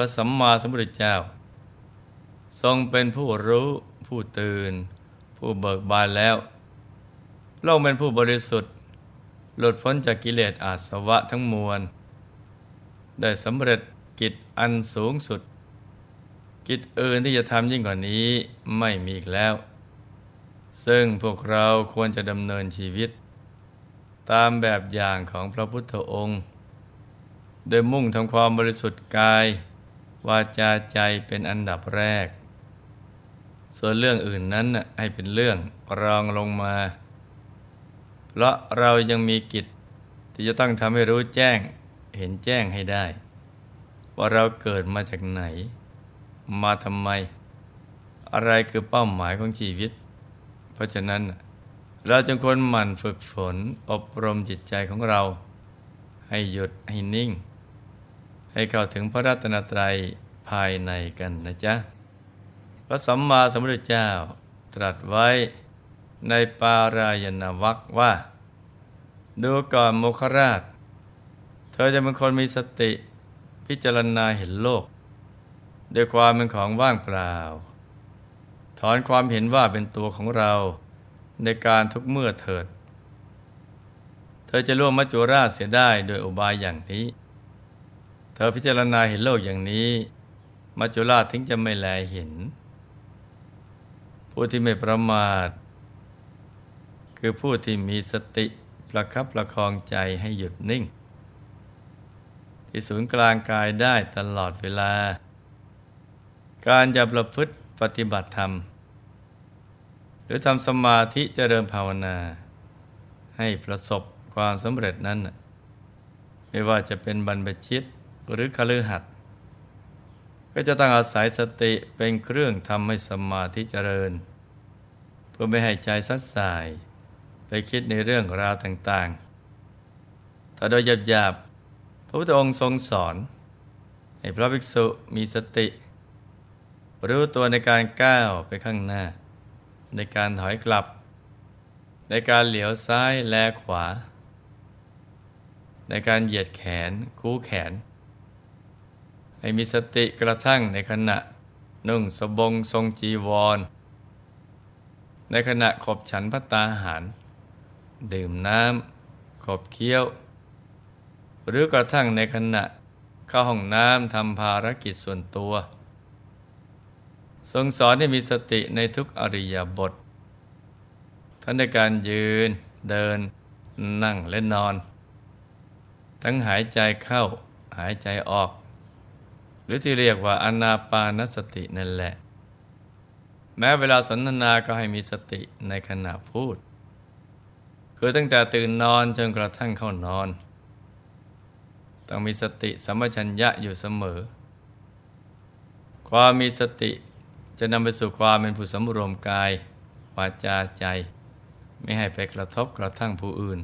[0.00, 1.14] ระสัมมาสัมพุทธเจ้า
[2.62, 3.68] ทรงเป็นผู้รู้
[4.06, 4.72] ผู้ตื่น
[5.36, 6.36] ผู้เบิกบานแล้ว
[7.64, 8.72] โลกเป็นผู้บริสุทธิ์
[9.58, 11.80] หลุดพ้นจากกิเลสอาสวะทั้งมวล
[13.20, 13.80] ได้สำเร็จ
[14.20, 15.40] กิจอันสูงสุด
[16.68, 18.26] กิจอื่นที่จะทำยิ่งกว่านี้
[18.78, 19.54] ไม่มีอีกแล้ว
[20.84, 23.10] ซึ่งพวกเราควรจะดำเนินชีวิต
[24.30, 26.40] ตามแบบอย่างของพระพุทธองค์
[27.68, 29.46] โดยมุ่งทำความบริสุทธิ์กาย
[30.28, 32.26] วาจาใจเป็นอันดับแรก
[33.78, 34.66] ส่วนเรื่องอื่นนั้น
[34.98, 35.56] ให้เป็นเรื่อง
[36.00, 36.74] รองลงมา
[38.28, 39.66] เพราะเรายังมีกิจ
[40.32, 41.58] ที่จะต้องทำให้รู้แจ้ง
[42.16, 43.04] เห็นแจ้งให้ได้
[44.16, 45.42] ว่าเราเกิดมาจากไหน
[46.62, 47.08] มาทำไม
[48.32, 49.90] อะไรคือเป้าหมายของชีวิต
[50.72, 51.22] เพราะฉะนั้น
[52.06, 53.56] เราจึงควรหมั่นฝึกฝน
[53.90, 55.20] อบรมจิตใจของเรา
[56.28, 57.30] ให้หยุดให้นิ่ง
[58.52, 59.94] ให้เข้าถึงพระรัตนตรัย
[60.48, 61.74] ภายในกันนะจ๊ะ
[62.86, 64.08] พระสัมมาสัมพุทธเจ้า
[64.74, 65.28] ตรัสไว้
[66.28, 68.12] ในปารายณวักว่า
[69.42, 70.62] ดูก่อนโมคราช
[71.72, 72.90] เธอจะเป็นคนมีสติ
[73.66, 74.84] พิจารณาเห็นโลก
[75.94, 77.36] ด้วยความเป็นของว่างเปล่า
[78.80, 80.52] ถอนความเห็นว่าเป็นตัวของเรา
[81.44, 82.66] ในการทุกเมื่อเถิด
[84.46, 87.04] เธอจะร่วมมัจจุราชเสียได้โดยอุบายอย่างนี้
[88.42, 89.88] ธอพิจารณาเห็นโลกอย่างนี้
[90.78, 92.30] มัจจุราชถึงจะไม่แลเห็น
[94.32, 95.48] ผู้ที่ไม่ประมาท
[97.18, 98.46] คือผู้ที่มีสติ
[98.90, 100.84] ประคับประคองใจให้หยุดนิ่ง
[102.68, 104.92] ที่ศูนย์กลางกายได้ตลอดเวลา
[106.68, 108.52] การจะประพฤติปฏิบัติธรรม
[110.24, 112.16] หรือทำสมาธิเจริญภาวนา
[113.38, 114.02] ให้ประสบ
[114.34, 115.18] ความสำเร็จนั้น
[116.48, 117.84] ไม่ว่าจะเป็นบรรพชิต
[118.32, 119.10] หรือคฤหัสถ์
[120.52, 124.12] ก็จะต้องอาศัยสติเป็นเครื่องทำให้สมาธิเจริญ
[125.30, 126.66] เพื่อไม่ให้ใจสัดสาย
[127.46, 133.16] ไปคิดในเรื่องราวต่างๆถ้าโดยหยาบๆ พระพุทธองค์ทรงสอน
[134.20, 135.66] ให้พระภิกษุมีสติ
[137.08, 139.04] รู้ตัวในการก้าวไปข้างหน้า
[139.96, 140.86] ในการถอยกลับ
[142.10, 143.84] ในการเหลียวซ้ายแลขวา
[145.88, 147.72] ในการเหยียดแขน คู่แขน
[149.40, 151.18] ให้มีสติกระทั่งในขณะ
[151.88, 153.58] นุ่งสบงทรงจีวร
[155.30, 157.02] ในขณะขบฉันพัตตาหาร
[158.12, 160.04] ดื่มน้ำขบเคี้ยว
[161.48, 162.62] หรือกระทั่งในขณะ
[163.28, 165.52] เข้าห้องน้ำทำภารกิจส่วนตัว
[167.52, 169.92] ทรงสอนให้มีสติในทุกอริยบท
[171.42, 172.50] ทั้งในการยืน
[172.90, 173.18] เดิน
[174.02, 174.74] นั่งและนอน
[176.22, 177.22] ทั้งหายใจเข้า
[177.78, 178.50] หายใจออก
[179.72, 182.14] รือที่เรียกว่าอนาปานสตินั่นแหละ
[183.58, 186.56] แม้เวลาสนทนาก็ให้มีสติในขณะพูด
[187.98, 190.28] คือตั้งแต่ตื่นนอนจนกระทั่งเข้านอน
[192.08, 194.18] ต้องมีสติสัมปชัญญะอยู่เสมอ
[196.08, 196.90] ความมีสติ
[197.58, 199.50] จะนำไปสู่ความเป็นผู้สำรวมกาย
[200.16, 200.84] วาจาใจ
[201.82, 203.60] ไม่ให้ไปกระทบกระทั่งผู้อื่น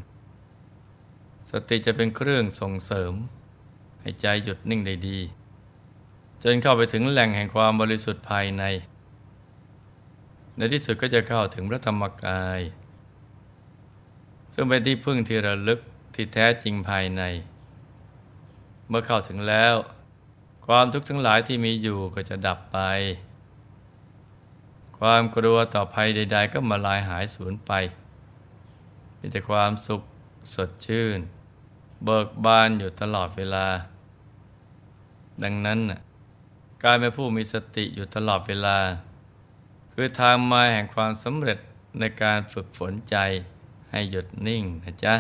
[1.51, 3.13] สติจะเป็นเครื่องส่งเสริม
[4.01, 5.21] ให้ใจหยุดนิ่งได้ดี
[6.43, 8.65] จนเข้าไปถึงแหล่งแห่งความบริสุทธิ์ภายใน
[10.57, 12.61] ในที่สุดก็จะเข้าถึงพระธรรมกาย
[14.55, 15.81] ซึ่งเป็นที่พึ่งที่ระลึก
[16.15, 17.23] ที่แท้จริงภายใน
[18.89, 19.75] เมื่อเข้าถึงแล้ว
[20.67, 22.79] ความทุกข์ทั้งหลายที่มีอยู่ก็จะดับไป
[24.99, 27.73] ความกลัวต่อภัยใด ๆ ก็มาลายหายสูญไป
[29.19, 30.03] มีแต่ความสุข
[30.55, 31.19] สดชื่น
[32.05, 33.67] เบิกบานอยู่ตลอดเวลา
[35.43, 35.79] ดังนั้น
[36.85, 38.79] การเป็นผู้มีสติอยู่ตลอดเวลา
[39.93, 41.59] คือทางมาแห่งความสำเร็จ
[41.99, 43.17] ในการฝึกฝนใจ
[43.91, 45.15] ให้หยุดนิ่งนะจ๊ะ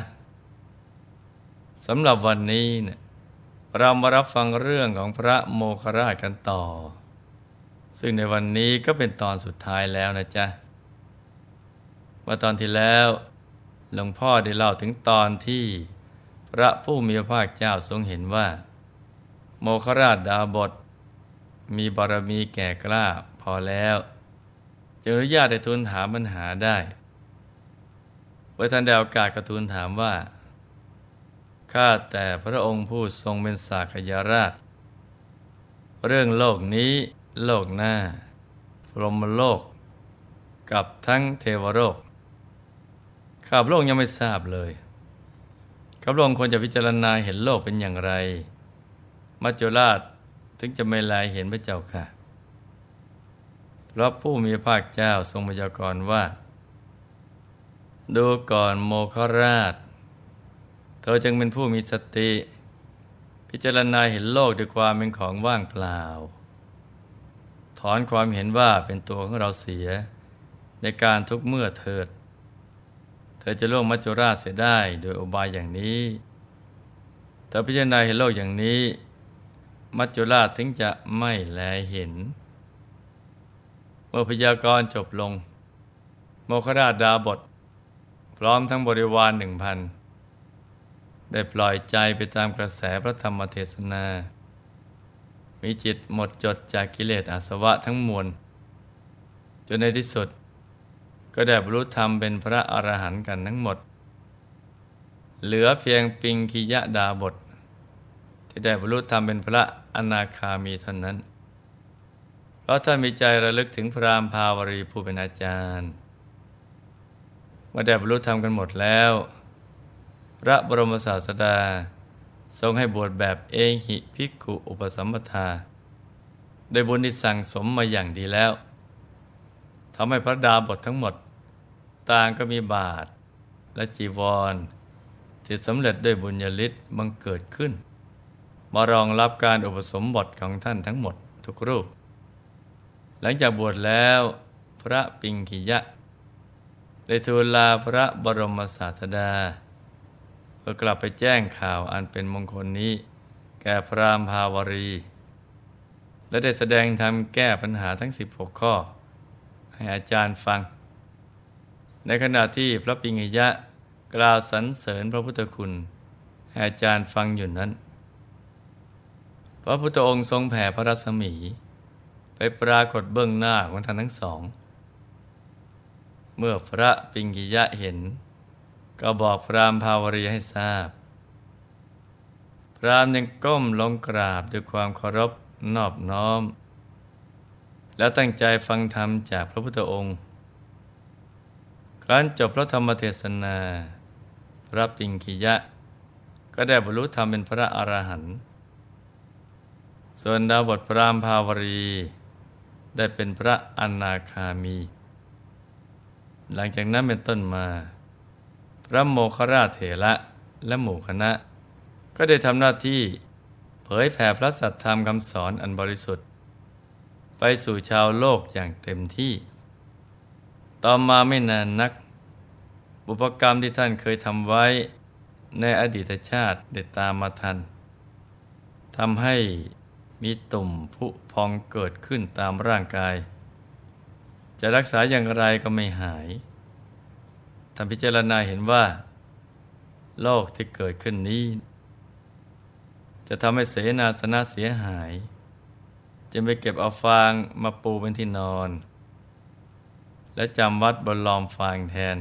[1.87, 2.99] สำหรับวันนี้เนี่ย
[3.79, 6.63] เรามารับฟังเรื่องของพระโมคราชกันต่อ
[7.99, 10.47] ซึ่งในวันนี้ก็เป็นตอนสุดท้ายแล้วนะจ๊ะ
[12.23, 13.09] เมื่อตอนที่แล้ว
[13.95, 15.65] หลวงพ่อได้เล่าถึงตอนที่
[16.51, 18.47] พระผู้มีพระภาคเจ้าทรงเห็นว่า
[19.61, 20.73] โมคราชดาบท
[21.77, 23.07] มีบารมีแก่กล้า
[23.41, 23.97] พอแล้ว
[25.03, 26.77] จึงอนุญาตให้ทูลถามปัญหาได้
[28.53, 30.15] เมื่อท่านได้โอกาสกระทูลถามว่า
[31.73, 34.53] ข้าแต่พระองค์ผู้ทรงเป็นสากยราช
[36.07, 36.93] เรื่องโลกนี้
[37.45, 37.95] โลกหน้า
[38.89, 39.61] พรหมโลก
[40.71, 41.97] กับทั้งเทวโลก
[43.47, 44.71] ข้าพระองค์ยังไม่ทราบเลย
[46.03, 48.13] ข้าพระองค์ควรจะพิจารณาเห็นโลกเป็นอย่างไร
[49.43, 50.01] มัจจุราช
[50.59, 52.05] ถึงจะไม่ลายเห็นพระเจ้าค่ะ
[53.89, 56.25] เพราะผู้มีภาคเจ้าทรงพยากรณ์ว่า
[58.17, 59.75] ดูก่อนโมคราช
[61.03, 62.31] เธอจึงเป็นผู้มีสติ
[63.51, 66.03] พิจารณาเห็นโลกด้วยความเป็นของว่างเปล่า
[67.81, 69.89] ถอนความเห็นว่าเป็นตัวของเราเสีย
[70.83, 72.07] ในการทุกเมื่อเถิด
[73.41, 76.03] เธอจะล่วงมัจจุราชเสียได้โดยอบายอย่างนี้
[77.49, 78.81] เธอพิจารณาเห็นโลกอย่างนี้
[79.99, 81.61] มัจจุราชถึงจะไม่แล
[81.91, 82.13] เห็น
[84.09, 85.33] เมื่อพยากรณ์จบลง
[86.47, 87.41] โมคราชดาบท
[88.39, 89.79] พร้อมทั้งบริวารหนึ่งพัน
[91.33, 94.05] ได้ปล่อยใจไปตามกระแสพระธรรมเทศนา
[95.63, 98.27] มีจิตหมดจดจากกิเลสอาสวะทั้งมวล
[99.67, 100.29] จนในที่สุด
[101.35, 103.79] ก็ได้บรรลุธรรมเป็นพระอรหันต์กันทั้งหมด
[105.45, 107.35] เหลือเพียงปิงคิยะดาบท
[108.57, 109.63] ที่ได้บรรลุธรรมเป็นพระ
[109.97, 111.17] อนาคามีเท่านั้น
[112.61, 115.91] เพราะท่านมีใจระลึกถึงพระรามภาวรีผู้เป็นอาจารย์
[117.71, 119.13] เมื่อได้บรรลุธรรมกันหมดแล้ว
[120.41, 121.59] พระบรมศาสดา
[122.61, 123.57] ทรงให้บวชแบบเอ
[123.87, 125.49] หิภิกขุอุปสัมปทา
[126.71, 128.53] โดยบุญที่สั่งสมมาอย่างดีแล้ว
[129.95, 131.15] ทำให้พระดาบททั้งหมด
[132.11, 133.07] ต่างก็มีบาท
[133.75, 134.21] และจีว
[134.53, 134.55] ร
[135.45, 137.75] ที่สำเร็จด้วยบุญญาลิศบังเกิดขึ้น
[138.77, 141.15] มารองรับการอุปสมบทของท่านทั้งหมด
[141.47, 141.87] ทุกรูป
[143.21, 144.21] หลังจากบวชแล้ว
[144.83, 145.79] พระปิงคิยะ
[147.07, 149.33] ได้ทูลลาพระบรมศาสดา
[150.59, 152.93] เพื่อกลับไปแจ้งข่าวอันเป็นมงคลนี้
[153.63, 154.89] แก่พระรามภาวรี
[156.29, 158.75] และได้แสดงธรรมแก้ปัญหาทั้ง 16 ข้อ
[159.75, 160.61] ให้อาจารย์ฟัง
[162.07, 163.49] ในขณะที่พระปิงคิยะ
[164.15, 165.73] กล่าวสรรเสริญพระพุทธคุณ
[166.51, 167.71] ให้อาจารย์ฟังอยู่นั้น
[169.69, 171.33] พระพุทธองค์ทรงแผ่พระรัศมี
[172.37, 174.41] ไปปรากฏเบื้องหน้าของท่านทั้งสอง
[176.39, 177.99] เมื่อพระปิงกิยะเห็น
[179.01, 180.89] ก็บอกพรามภาวรีให้ทราบ
[182.79, 185.31] พรามยังก้มลงกราบด้วยความเคารพ
[185.75, 186.43] นอบน้อม
[187.99, 190.17] แล้วตั้งใจฟังธรรมจากพระพุทธองค์
[192.05, 193.59] ครั้นจบพระธรรมเทศนา
[194.69, 195.55] พระปิงกิยะ
[196.55, 198.37] ก็ได้บรรลุธรรมเป็นพระอรหันต์
[200.23, 201.83] ส่วนดาวบทพรามภาวรี
[202.97, 204.77] ได้เป็นพระอนาคามี
[206.55, 207.67] หลังจากนั้นเป็นต้นมา
[208.87, 210.13] พระโมคราชเถระ
[210.67, 211.31] และหมู่คณะ
[212.17, 213.03] ก็ได้ทำหน้าที่
[213.85, 216.27] เผยแผ่พระสัทธรรมคำสอนอันบริสุทธิ์
[217.39, 219.33] ไปสู่ชาวโลกอย่างเต็มที่
[220.85, 221.93] ต่อมาไม่นานนัก
[223.07, 224.65] บุพกรรมที่ท่านเคยทำไว้
[225.61, 227.57] ในอดีตชาติได้ตามมาทัน
[228.97, 229.37] ทำให้
[230.23, 233.15] มีตุ่มผุพองเกิดขึ้นตามร่างกาย
[234.61, 236.27] จะรักษาอย่างไรก็ไม่หาย
[237.75, 238.85] ท่านพิจารณาเห็นว่า
[240.23, 241.45] โรคที่เกิดขึ้นนี้
[243.29, 245.13] จะทำให้เสนาสนะเสียหาย
[246.33, 247.33] จึงไปเก็บเอาฟาง
[247.63, 248.71] มาปูเป็นที่นอน
[250.37, 252.17] และจำวัดบนลอมฟางแทน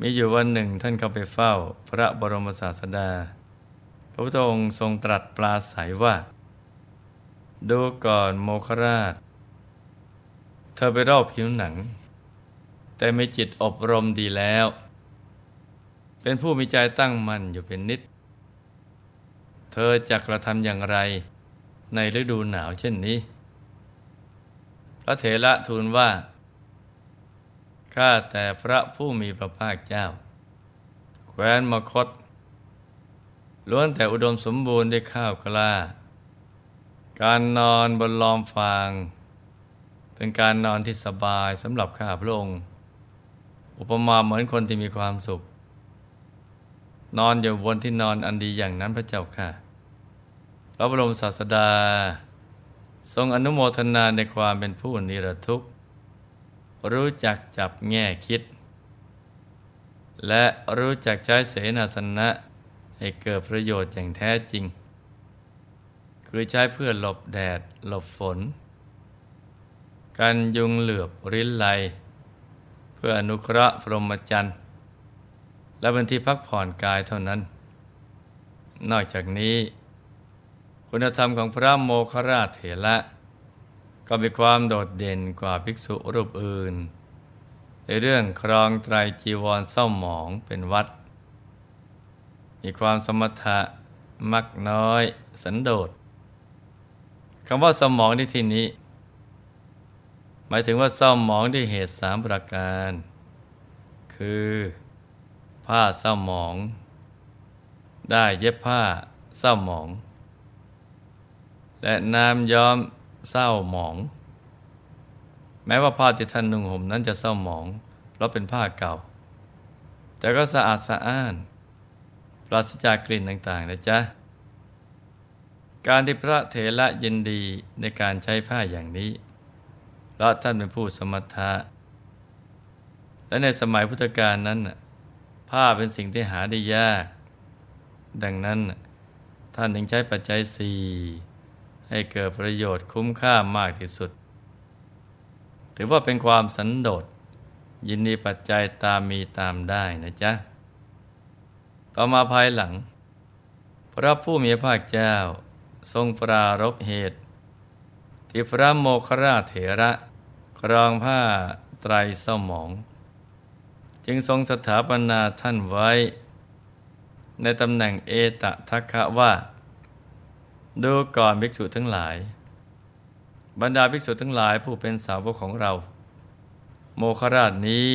[0.00, 1.52] มีอยู่วันหนึ่งท่านเข้าไปเฝ้า
[1.88, 3.08] พระบรมศาสดา
[4.12, 6.14] พระพุทธองค์ทรงตรัสปลาใสว่า
[7.70, 9.14] ดูก่อนโมคราช
[10.74, 11.74] เธอไปรอบผิวหนัง
[12.96, 14.66] แต่มีจิตอบรมดีแล้ว
[16.22, 18.00] เป็นผู้มีใจตั้งมั่นอยู่เป็นนิด
[19.72, 20.96] เธอจะกระทำอย่างไร
[21.94, 23.18] ในฤดูหนาวเช่นนี้
[25.02, 26.10] พระเถระทูลว่า
[27.94, 30.06] ข้าแต่พระผู้มีพระภาคเจ้า
[31.28, 32.08] แคว้นมคต
[33.70, 35.72] ล้วนแต่อุดมสมบูรณ์ด้วยข้าวกล้า
[37.22, 38.88] การนอนบนลอมฟาง
[40.14, 42.58] เป็นการนอนที่สบายสำหรับข้าพระองค์
[43.78, 45.40] อุปมาเหมือนคนที่มีความสุข
[47.18, 49.48] นอนอยู่บนที่นอนอันดีอย่างนั้นพระเจ้าค่ะ
[50.74, 51.70] พระบรมศาสดา
[53.14, 55.66] ทรงอนุโมทนาในความเป็นผู้นิรทุกข์
[56.92, 58.42] รู้จักจับแง่คิด
[60.28, 60.44] และ
[60.78, 62.28] รู้จักใช้เสนาสนะ
[63.04, 64.64] ให้เกิดประโยชน์อย่างแท้จริง
[66.28, 68.38] คือใช้เพื่อหลบแดดหลบฝน
[70.18, 71.66] กันยุงเหลือบริ้นไล
[72.94, 74.54] เพื่ออนุเคราะห์พรหมจรรย์
[75.80, 77.40] และเป็นที่พักผ่อนกายเท่านั้น
[78.90, 79.56] นอกจากนี้
[80.88, 82.96] คุณธรรมของพระโมคคราชเถระ
[84.08, 86.74] ก็มีความโดดเด่นกว่าภิกษุรูปอื่น
[87.84, 90.86] ในเรื่องครองไตรจีวรเศร้าหมองเป็นวัด
[92.62, 93.58] มีความสมถะ
[94.32, 95.02] มักน้อย
[95.42, 95.88] สันโดษ
[97.46, 98.66] คำว่าสมองในที่นี้
[100.48, 102.90] หมายถึงว่าเศร้าหมองด้วยเหตุสามประการ
[104.14, 104.50] คือ
[105.66, 106.54] ผ้าเศร้าหมอง
[108.10, 108.82] ได้เย็บผ้า
[109.38, 109.88] เศร้าหมอง
[111.82, 112.76] และน้ำย้อม
[113.30, 113.96] เศร้าหมอง
[115.66, 117.66] แม้ว่าผ้าที่ท่านนุ่งห่มนั้นจะเศร้าหมอง
[118.12, 118.94] เพราะเป็นผ้าเก่า
[120.18, 121.34] แต่ก็สะอาดสะอ้าน
[122.52, 123.98] ราศจากกลิ่นต่างๆนะจ๊ะ
[125.88, 127.40] การที่พระเถระยินดี
[127.80, 129.10] ในการใช้ผ้าอย่างนี้
[130.12, 131.52] เพราะท่านเป็นผู้สมถะ
[133.28, 134.58] และในสมัยพุทธกาลนั้น
[135.50, 137.04] ผ้าเป็นสิ่งที่หาได้ยาก
[138.22, 138.60] ดังนั้น
[139.54, 140.80] ท่านถึงใช้ปัจจัยสี่
[141.88, 144.10] ให้เกิดประโยชน์คุ้มค่ามากที่สุด
[145.76, 147.04] ถือว่าเป็นความสันโดษ
[147.88, 150.32] ยินดีปัจจัยตามมีตามได้นะจ๊ะ
[151.96, 152.72] ต่อมาภายหลัง
[153.94, 155.14] พระผู้มีพระเจ้า
[155.92, 157.18] ทรงปรารบเหตุ
[158.30, 159.90] ที่พระโมคคราเถระ
[160.60, 161.20] ครองผ้า
[161.82, 161.94] ไตร
[162.24, 162.70] สมอง
[164.06, 165.90] จึงทรงสถาปนาท่านไว้
[167.42, 169.32] ในตำแหน่งเอตทัคคะว่า
[170.82, 172.16] ดูก่อนภิกษุทั้งหลาย
[173.60, 175.72] บรรดาภิกษุทั้งหลายผู้เป็นสาวกของเรา
[176.96, 177.90] โมคราชนี้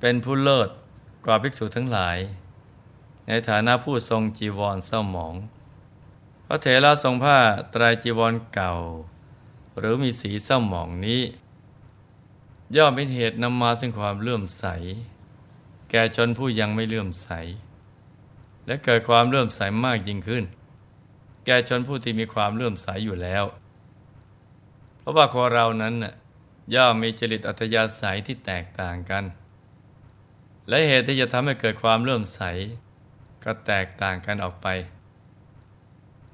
[0.00, 0.68] เป็นผู้เลิศ
[1.26, 2.18] กว่าภิกษุทั้งหลาย
[3.28, 5.34] ในฐานะผู้ทรงจีวรเศร้าหมอง
[6.46, 7.38] พระเถระทรงผ้า
[7.74, 8.72] ตรายจีวรเก่า
[9.78, 11.22] หรือมีสีเศร้าหมองนี้
[12.76, 14.64] ย่อมเป็นเหตุนำมาซึ่งความเลื่อมใส
[15.90, 17.28] แก่ชนผู้ยังไม่เลื่อมใส
[18.66, 20.44] และเกิดความเลื่อมใสมากยิ่งขึ้น
[21.44, 23.44] แก่ชนผู้ที่มีความเลื่อมใสอยู่แล้ว
[24.98, 25.94] เพราะว่าคนเรานั้น
[26.74, 29.24] ย่อมมีจริตอัธยาศัยที่แตกต่างกัน
[30.68, 32.40] และเหตุที่จะทำให้เกิดความเลื่อมใส
[33.46, 34.66] ก็แตกต่างกันออกไป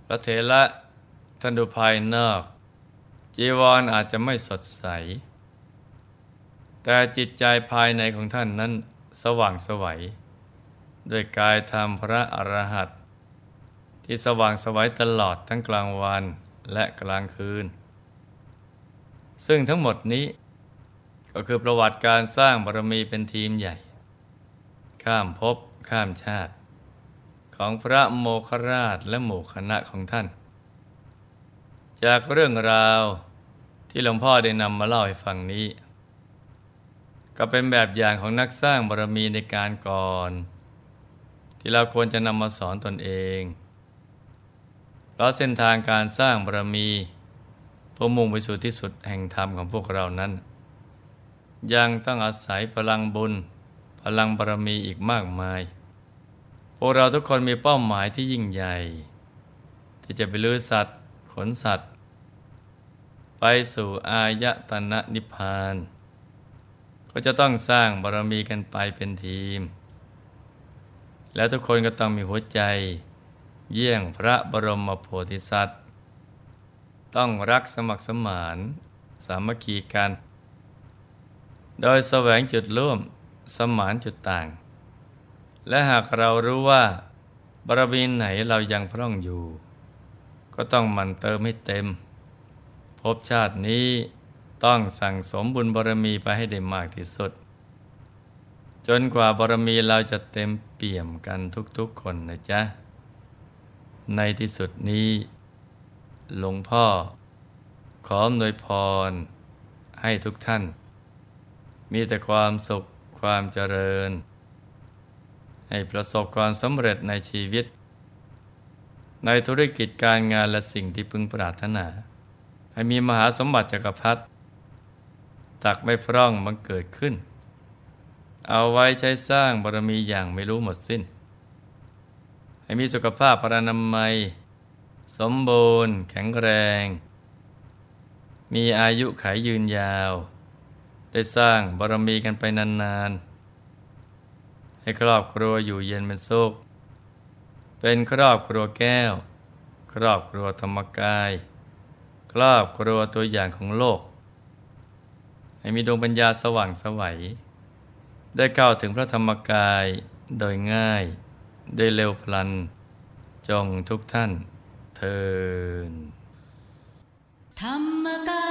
[0.07, 0.63] พระเถระ
[1.41, 2.41] ท่านดูภายนอก
[3.37, 4.87] จีวรออาจจะไม่สดใส
[6.83, 8.73] แต่จิตใจภายในของท่านนั้น
[9.23, 10.01] สว่างสวัย
[11.11, 12.89] ด้วยกายธรรมพระอรหัต
[14.05, 16.25] ที่สว่างสวัยตลอดทั้งกลางวัน
[16.73, 17.65] และกลางคืน
[19.47, 20.25] ซึ่งทั้งหมดนี้
[21.33, 23.77] ก็คือประวัติการสร้างบารมีเป็นทีมใหญ่
[25.05, 25.57] ข้ามภพ
[25.89, 26.53] ข้ามชาติ
[27.57, 30.27] ของพระโมคคราชและหมู่คณะของท่าน
[32.05, 33.03] จากเรื่องราว
[33.91, 35.67] ที่หลวงพ่อได้นำมาเล่าให้ฟังนี้
[37.37, 40.33] ก็เป็นแบบอย่างของนักสร้างบารมีในการก่อน
[41.61, 43.41] ที่เราควรจะนำมาสอนตนเอง
[45.13, 46.89] เพราะเส้นทางการสร้างบารมี
[47.93, 50.33] เพื่อมุ่งไปสู่ที่สุดแห่งธรรมของพวกเรานั้น
[51.75, 53.33] ยังต้องอาศัยพลังบุญ
[54.03, 55.61] พลังบารมีอีกมากมาย
[56.85, 58.77] วกเราทุกคนมีเป้าหมายที่ยิ่งใหญ่
[60.03, 60.99] ที่จะไปลื้อสัตว์
[61.33, 61.91] ขนสัตว์
[63.39, 65.75] ไปสู่อายตนะนิพพาน
[67.11, 69.61] ก็จะต้องสร้างบารมีกันไปเป็นทีม
[71.35, 72.61] แล้วทุกคนก็ต้องมีหัวใจ
[73.75, 75.79] เยี่ยงพระบรมโพธิสัตว์
[77.17, 78.59] ต้องรักสมัครสมาน
[79.25, 80.11] สามัคคีกัน
[81.81, 82.99] โดยแสวงจุดร่วม
[83.57, 84.47] สมานจุดต่าง
[85.69, 86.85] และหากเรารู้ว่า
[87.67, 89.43] บารมีไหนเรายังพร่องอยู่
[90.55, 91.87] ก็ต้องมันเติมให้เต็ม
[93.01, 93.87] ภพชาตินี้
[94.65, 97.33] ต้องสั่งสมบุญบารมีไปให้ได้มากที่สุด
[98.87, 101.41] จนกว่าบารมีเราจะเต็มเปี่ยมกัน
[101.79, 102.61] ทุกๆคนนะจ๊ะ
[104.17, 105.09] ในที่สุดนี้
[106.39, 106.87] หลวงพ่อ
[108.07, 108.67] ขออำนวยพ
[109.09, 109.11] ร
[110.03, 110.63] ให้ทุกท่าน
[111.93, 112.85] มีแต่ความสุข
[113.21, 114.11] ความเจริญ
[115.75, 117.65] ให้ประสบความสำเร็จในชีวิต
[119.27, 121.87] ในธุรกิจการงานและสิ่งที่พึงปรารถนา
[122.73, 124.23] ให้มีมหาสมบัติจักรพรรดิ
[125.65, 127.15] ตักไม่พร่องบังเกิดขึ้น
[128.49, 131.03] เอาไว้ใช้สร้างบารมีอย่างไม่รู้หมดสิ้น
[132.65, 134.15] ให้มีสุขภาพพรานามัย
[135.19, 136.49] สมบูรณ์ แข็งแร
[136.83, 136.85] ง
[138.55, 140.13] มีอายุขายยืนยาว
[141.13, 143.32] ได้สร้างบารมีกันไปนานๆ
[144.83, 146.53] ให้ครอบครัวอยู่เย็นเป็นสุข
[147.81, 149.13] เป็นครอบครัวแก้ว
[149.95, 151.31] ครอบครัวธรรมกาย
[152.33, 154.01] ครอบครัวตัวอย่างของโลก
[155.61, 157.19] ให้มีดวงปัญญาสว่างสวัย
[158.37, 159.87] ได้เข้าถึงพระธรรมกาย
[160.39, 161.05] โดยง่าย
[161.77, 162.51] ได้เร็วพลัน
[163.49, 164.31] จงทุกท่าน
[164.97, 165.21] เทิ
[165.89, 165.93] น
[167.61, 168.43] ธรรมกา